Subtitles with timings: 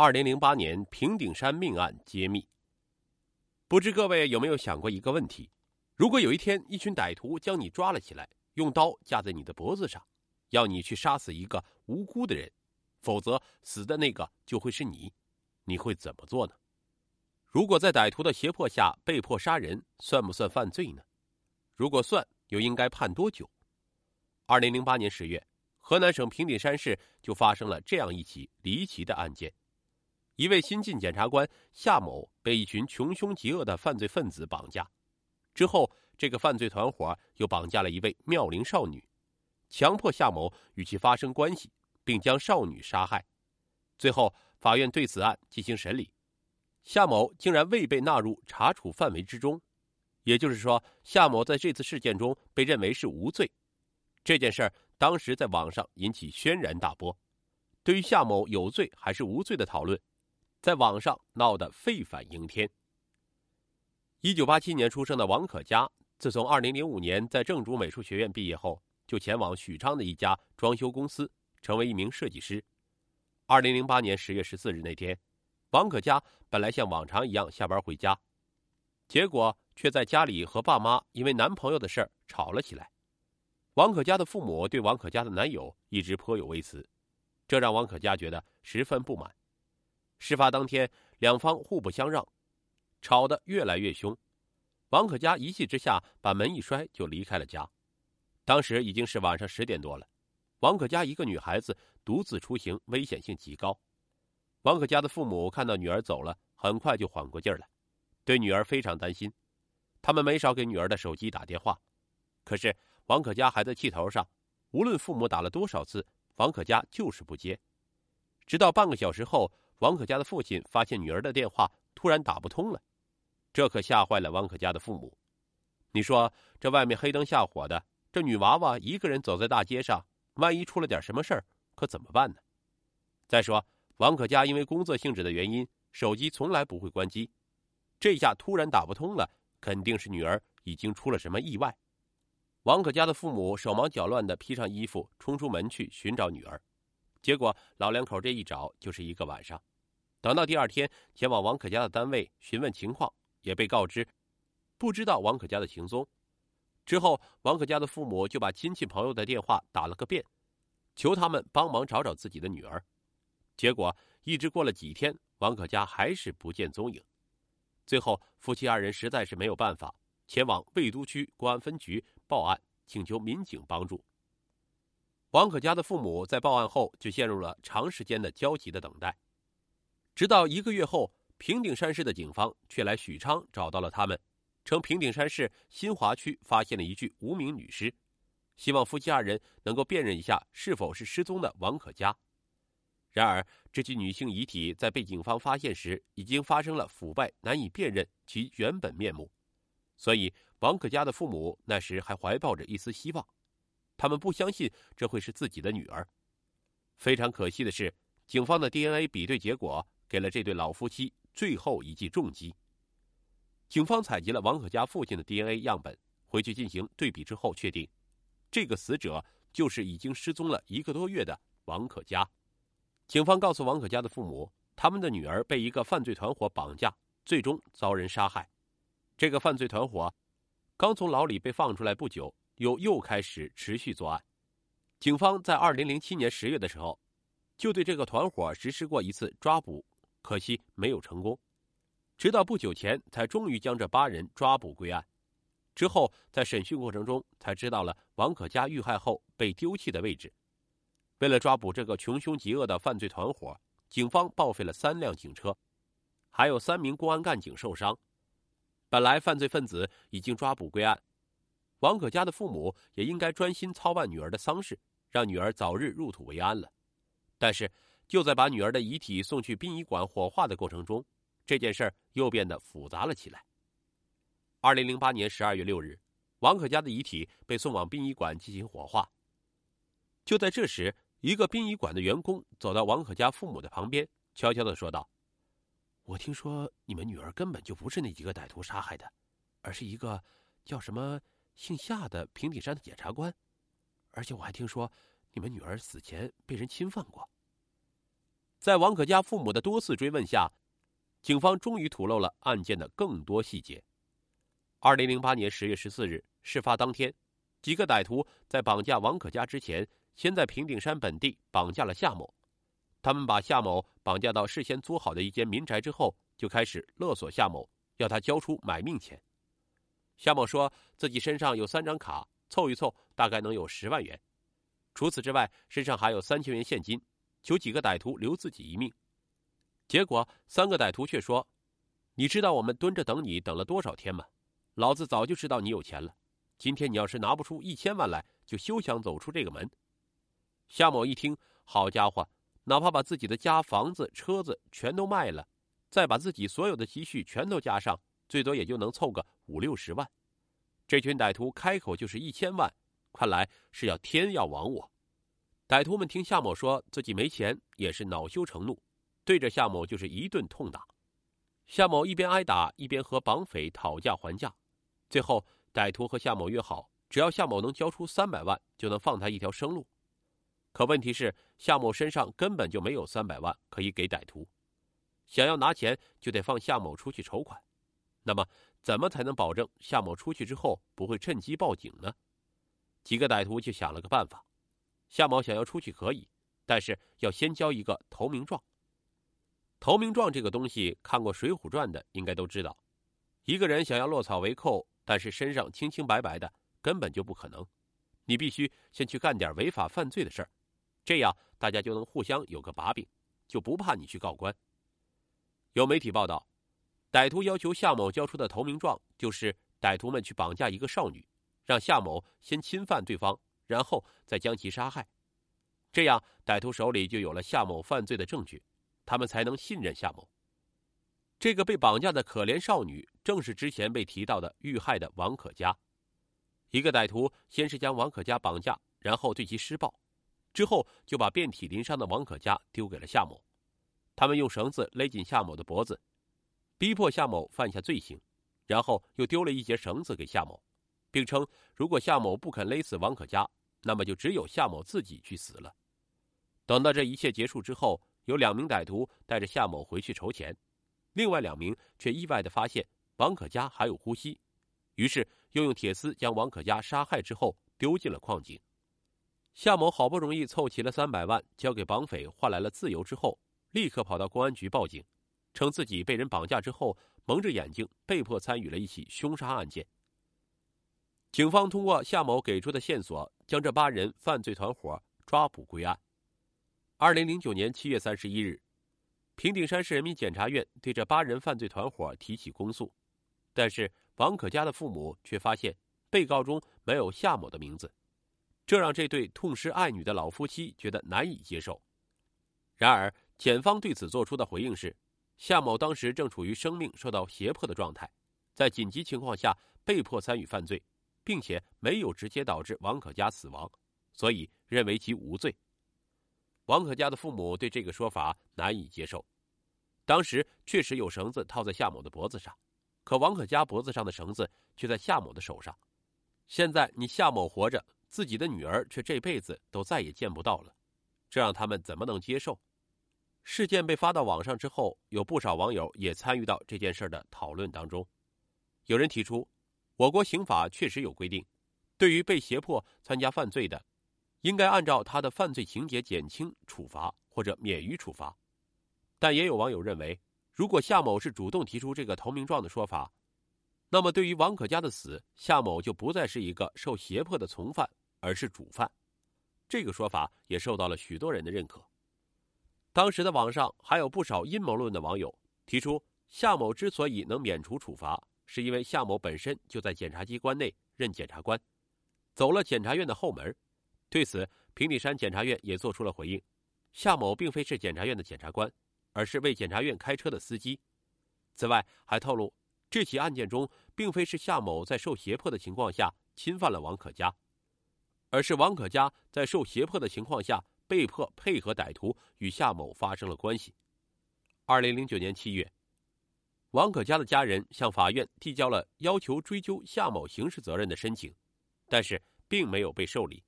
[0.00, 2.48] 二零零八年平顶山命案揭秘。
[3.68, 5.50] 不知各位有没有想过一个问题：
[5.94, 10.02] 如果有一天一群歹徒将你抓了起来，用刀架在你的脖子上，
[10.48, 12.50] 要你去杀死一个无辜的人，
[13.02, 15.12] 否则死的那个就会是你，
[15.64, 16.54] 你会怎么做呢？
[17.48, 21.02] 如果在歹徒的胁迫下被迫杀人，算不算犯罪呢？
[21.74, 23.50] 如果算，又应该判多久？
[24.46, 25.46] 二零零八年十月，
[25.78, 29.52] 河南省平顶山市就发生了这样一起离奇的案件。
[30.40, 34.90] 一位新晋检察官夏某被一群穷凶极恶的犯罪分子绑架，
[35.52, 39.06] 之后，这个犯罪团伙又绑架了一位妙龄少女，
[39.68, 41.70] 强迫夏某与其发生关系，
[42.04, 43.22] 并将少女杀害。
[43.98, 46.10] 最后，法院对此案进行审理，
[46.84, 49.60] 夏某竟然未被纳入查处范围之中，
[50.22, 53.52] 也就是说，夏某在这次事件中被认为是无罪。
[54.24, 57.14] 这件事儿当时在网上引起轩然大波，
[57.82, 60.00] 对于夏某有罪还是无罪的讨论。
[60.60, 62.70] 在网上闹得沸反盈天。
[64.20, 71.30] 一九八七年出生的王可嘉，自从二零零五年在正主美术学院毕业后，就前往许昌的一家装修公司，
[71.62, 72.62] 成为一名设计师。
[73.46, 75.18] 二零零八年十月十四日那天，
[75.70, 78.20] 王可嘉本来像往常一样下班回家，
[79.08, 82.90] 结果却在家里和爸妈因为男朋友的事儿吵了起来。
[83.74, 86.86] 王可嘉的父母对王可嘉的男友一直颇有微词，
[87.48, 89.34] 这让王可嘉觉得十分不满。
[90.20, 92.24] 事发当天，两方互不相让，
[93.00, 94.16] 吵得越来越凶。
[94.90, 97.68] 王可嘉一气之下把门一摔就离开了家。
[98.44, 100.06] 当时已经是晚上十点多了，
[100.58, 103.80] 王可嘉一个女孩子独自出行，危险性极高。
[104.62, 107.66] 王可嘉的父母看到女儿走了，很快就缓过劲儿来，
[108.22, 109.32] 对女儿非常担心。
[110.02, 111.80] 他们没少给女儿的手机打电话，
[112.44, 112.76] 可是
[113.06, 114.28] 王可嘉还在气头上，
[114.72, 117.58] 无论父母打了多少次，王可嘉就是不接。
[118.44, 119.50] 直到半个小时后。
[119.80, 122.82] 王可佳的父亲发现女儿的电话突然打不通了，
[123.52, 125.16] 这可吓坏了王可佳的父母。
[125.92, 127.82] 你说这外面黑灯瞎火的，
[128.12, 131.44] 这女娃娃一个人走在大街上，万一出了点什么事儿，
[131.74, 132.36] 可怎么办呢？
[133.26, 133.66] 再说
[133.96, 137.30] 王可佳因为工作性质的原因，手机从来不会关机，
[137.98, 139.30] 这下突然打不通了，
[139.62, 141.74] 肯定是女儿已经出了什么意外。
[142.64, 146.60] 王可佳的父母手忙脚乱的披上衣服，冲出门去寻找女儿，
[147.22, 149.60] 结果老两口这一找就是一个晚上。
[150.20, 154.06] 等到第二天前往王可嘉的单位询问情况，也被告知
[154.76, 156.06] 不知道王可嘉的行踪。
[156.84, 160.24] 之后，王可嘉的父母就把亲戚朋友的电话打了个遍，
[160.94, 162.84] 求他们帮忙找找自己的女儿。
[163.56, 163.94] 结果
[164.24, 167.02] 一直过了几天，王可嘉还是不见踪影。
[167.86, 169.94] 最后，夫妻二人实在是没有办法，
[170.26, 174.04] 前往魏都区公安分局报案，请求民警帮助。
[175.30, 179.16] 王可嘉的父母在报案后就陷入了长时间的焦急的等待。
[180.20, 184.20] 直到一个月后，平顶山市的警方却来许昌找到了他们，
[184.66, 187.90] 称平顶山市新华区发现了一具无名女尸，
[188.58, 192.14] 希望夫妻二人能够辨认一下是否是失踪的王可佳。
[193.12, 199.32] 然而，这具女性遗体在被警方发现时已经发生了腐败，难以辨认其原本面目，
[199.96, 203.26] 所以王可佳的父母那时还怀抱着一丝希望，
[203.96, 206.06] 他们不相信这会是自己的女儿。
[206.98, 207.94] 非常可惜的是，
[208.26, 209.88] 警方的 DNA 比对结果。
[210.10, 212.52] 给了这对老夫妻最后一记重击。
[213.68, 217.88] 警方采集了王可嘉父亲的 DNA 样本，回去进行对比之后，确定
[218.50, 222.28] 这个死者就是已经失踪了一个多月的王可嘉。
[223.06, 226.92] 警方告诉王可嘉的父母，他们的女儿被一个犯罪团伙绑架，
[227.24, 228.50] 最终遭人杀害。
[229.16, 230.12] 这个犯罪团伙
[230.76, 234.24] 刚从牢里被放出来不久，又又开始持续作案。
[234.98, 236.98] 警方在二零零七年十月的时候，
[237.56, 239.86] 就对这个团伙实施过一次抓捕。
[240.22, 241.38] 可惜没有成功，
[242.16, 245.04] 直到不久前才终于将这八人抓捕归案。
[245.74, 250.32] 之后在审讯过程中才知道了王可佳遇害后被丢弃的位置。
[251.18, 255.56] 为了抓捕这个穷凶极恶的犯罪团伙，警方报废了三辆警车，
[256.30, 257.98] 还有三名公安干警受伤。
[258.88, 261.00] 本来犯罪分子已经抓捕归案，
[261.78, 264.78] 王可佳的父母也应该专心操办女儿的丧事，
[265.10, 266.70] 让女儿早日入土为安了。
[267.38, 267.70] 但是。
[268.10, 271.06] 就在把女儿的遗体送去殡仪馆火化的过程中，
[271.46, 273.46] 这件事儿又变得复杂了起来。
[274.58, 275.96] 二零零八年十二月六日，
[276.40, 279.08] 王可家的遗体被送往殡仪馆进行火化。
[280.24, 285.08] 就在这时，一个殡仪馆的员工走到王可家父母的旁边，悄悄的说道
[286.02, 289.08] ：“我听说你们女儿根本就不是那几个歹徒杀害的，
[289.60, 290.20] 而是一个
[290.64, 291.20] 叫什么
[291.54, 293.32] 姓夏的平顶山的检察官，
[294.10, 294.90] 而且我还听说
[295.32, 297.24] 你们女儿死前被人侵犯过。”
[298.60, 300.52] 在王可佳父母的多次追问下，
[301.22, 303.82] 警方终于吐露了案件的更多细节。
[304.80, 307.12] 二零零八年十月十四日，事发当天，
[307.62, 312.34] 几个歹徒在绑架王可佳之前，先在平顶山本地绑架了夏某。
[313.00, 317.66] 他们把夏某绑架到事先租好的一间民宅之后，就开始勒索夏某，
[317.96, 319.18] 要他交出买命钱。
[320.18, 324.20] 夏某说自己身上有三张卡，凑一凑大概能有十万元。
[324.94, 327.00] 除此之外，身上还有三千元现金，
[327.42, 328.92] 求几个歹徒留自己一命。
[329.88, 331.46] 结果三个歹徒却说
[332.14, 334.24] ：“你知道我们蹲着等你等了多少天吗？
[334.74, 336.14] 老子早就知道你有钱了。
[336.58, 339.70] 今天你要是拿不出一千万来，就休想走出这个门。”
[340.68, 342.28] 夏某一听，好家伙！
[342.64, 345.48] 哪怕把自己的家、房子、车子全都卖了，
[345.88, 347.98] 再把自己所有的积蓄全都加上，
[348.28, 350.08] 最多也就能凑个五六十万。
[350.86, 352.72] 这群歹徒开口就是一千万，
[353.12, 354.92] 看来是要天要亡我。
[355.70, 358.82] 歹徒们听夏某说自己没钱，也是恼羞成怒，
[359.24, 360.84] 对着夏某就是一顿痛打。
[361.68, 364.52] 夏某一边挨打，一边和绑匪讨价还价。
[365.08, 369.86] 最后，歹徒和夏某约好，只要夏某能交出三百万，就能放他一条生路。
[370.72, 374.48] 可问题是，夏某身上根本就没有三百万可以给歹徒，
[375.28, 377.56] 想要拿钱就得放夏某出去筹款。
[378.24, 378.44] 那么，
[378.82, 382.12] 怎么才能保证夏某出去之后不会趁机报警呢？
[383.04, 384.44] 几个歹徒就想了个办法：
[385.10, 386.26] 夏某想要出去可以，
[386.64, 388.62] 但是要先交一个投名状。
[389.78, 392.76] 投名状这个东西，看过《水浒传》的应该都知道，
[393.44, 397.66] 一个人想要落草为寇，但是身上清清白白的，根本就不可能。
[398.24, 400.50] 你必须先去干点违法犯罪的事儿。
[401.04, 403.04] 这样大家就能互相有个把柄，
[403.48, 404.54] 就不怕你去告官。
[405.72, 406.46] 有媒体报道，
[407.10, 411.26] 歹徒要求夏某交出的投名状，就是歹徒们去绑架一个少女，
[411.64, 413.40] 让夏某先侵犯对方，
[413.70, 415.06] 然后再将其杀害。
[415.92, 418.60] 这样歹徒手里就有了夏某犯罪的证据，
[419.06, 420.28] 他们才能信任夏某。
[421.38, 425.78] 这个被绑架的可怜少女，正是之前被提到的遇害的王可佳。
[426.72, 429.94] 一个歹徒先是将王可佳绑架，然后对其施暴。
[430.52, 433.40] 之后就把遍体鳞伤的王可佳丢给了夏某，
[434.16, 436.00] 他们用绳子勒紧夏某的脖子，
[436.76, 438.20] 逼迫夏某犯下罪行，
[438.66, 440.60] 然后又丢了一截绳子给夏某，
[441.12, 443.48] 并称如果夏某不肯勒死王可佳，
[443.82, 445.74] 那么就只有夏某自己去死了。
[446.66, 450.56] 等到这一切结束之后，有两名歹徒带着夏某回去筹钱，
[451.14, 452.86] 另外两名却意外的发现
[453.16, 454.38] 王可佳还有呼吸，
[454.94, 458.60] 于是又用铁丝将王可佳杀害之后丢进了矿井。
[459.52, 463.38] 夏某好不容易凑齐了三百万，交给绑匪换来了自由之后，
[463.72, 465.04] 立刻跑到公安局报警，
[465.52, 469.84] 称自己被人绑架之后蒙着眼睛被迫参与了一起凶杀案件。
[471.32, 475.98] 警方通过夏某给出的线索，将这八人犯罪团伙抓捕归案。
[476.96, 478.60] 二零零九年七月三十一日，
[479.36, 482.92] 平顶山市人民检察院对这八人犯罪团伙提起公诉，
[483.54, 485.76] 但是王可佳的父母却发现
[486.10, 487.92] 被告中没有夏某的名字。
[488.66, 491.80] 这让这对痛失爱女的老夫妻觉得难以接受。
[492.76, 494.96] 然而，检方对此做出的回应是：
[495.38, 498.10] 夏某当时正处于生命受到胁迫的状态，
[498.52, 500.82] 在紧急情况下被迫参与犯罪，
[501.24, 503.70] 并且没有直接导致王可佳死亡，
[504.12, 505.56] 所以认为其无罪。
[506.66, 509.24] 王可佳的父母对这个说法难以接受。
[510.04, 512.56] 当时确实有绳子套在夏某的脖子上，
[513.04, 515.76] 可王可佳脖子上的绳子却在夏某的手上。
[516.48, 517.84] 现在你夏某活着。
[518.10, 520.74] 自己的女儿却这辈子都再也见不到了，
[521.30, 522.60] 这让他们怎么能接受？
[523.44, 528.04] 事件被发到网上之后，有不少网友也参与到这件事的讨论当中。
[528.86, 529.48] 有人提出，
[530.00, 531.44] 我国刑法确实有规定，
[531.98, 533.84] 对于被胁迫参加犯罪的，
[534.40, 538.34] 应该按照他的犯罪情节减轻处罚或者免于处罚。
[539.18, 540.18] 但也有网友认为，
[540.54, 543.12] 如果夏某是主动提出这个投名状的说法，
[543.90, 547.86] 那么对于王可佳的死，夏某就不再是一个受胁迫的从犯。
[548.20, 548.90] 而是主犯，
[549.68, 551.82] 这个说法也受到了许多人的认可。
[552.92, 561.56] 当时的网上还有不少阴谋论的网友提出，夏某之所以能免除处罚，是因为夏某本身就在检察机关内任检察官，
[562.34, 563.54] 走了检察院的后门。
[564.08, 566.42] 对此，平顶山检察院也做出了回应：
[566.92, 568.68] 夏某并非是检察院的检察官，
[569.12, 570.80] 而是为检察院开车的司机。
[571.54, 572.52] 此外，还透露
[572.90, 577.32] 这起案件中，并非是夏某在受胁迫的情况下侵犯了王可佳。
[578.30, 583.72] 而是王可佳在受胁迫的情况下，被迫配合歹徒与夏某发生了关系。
[584.64, 585.72] 二零零九年七月，
[586.72, 591.34] 王可佳的家人向法院递交了要求追究夏某刑事责任的申请，
[591.88, 593.42] 但是并没有被受理。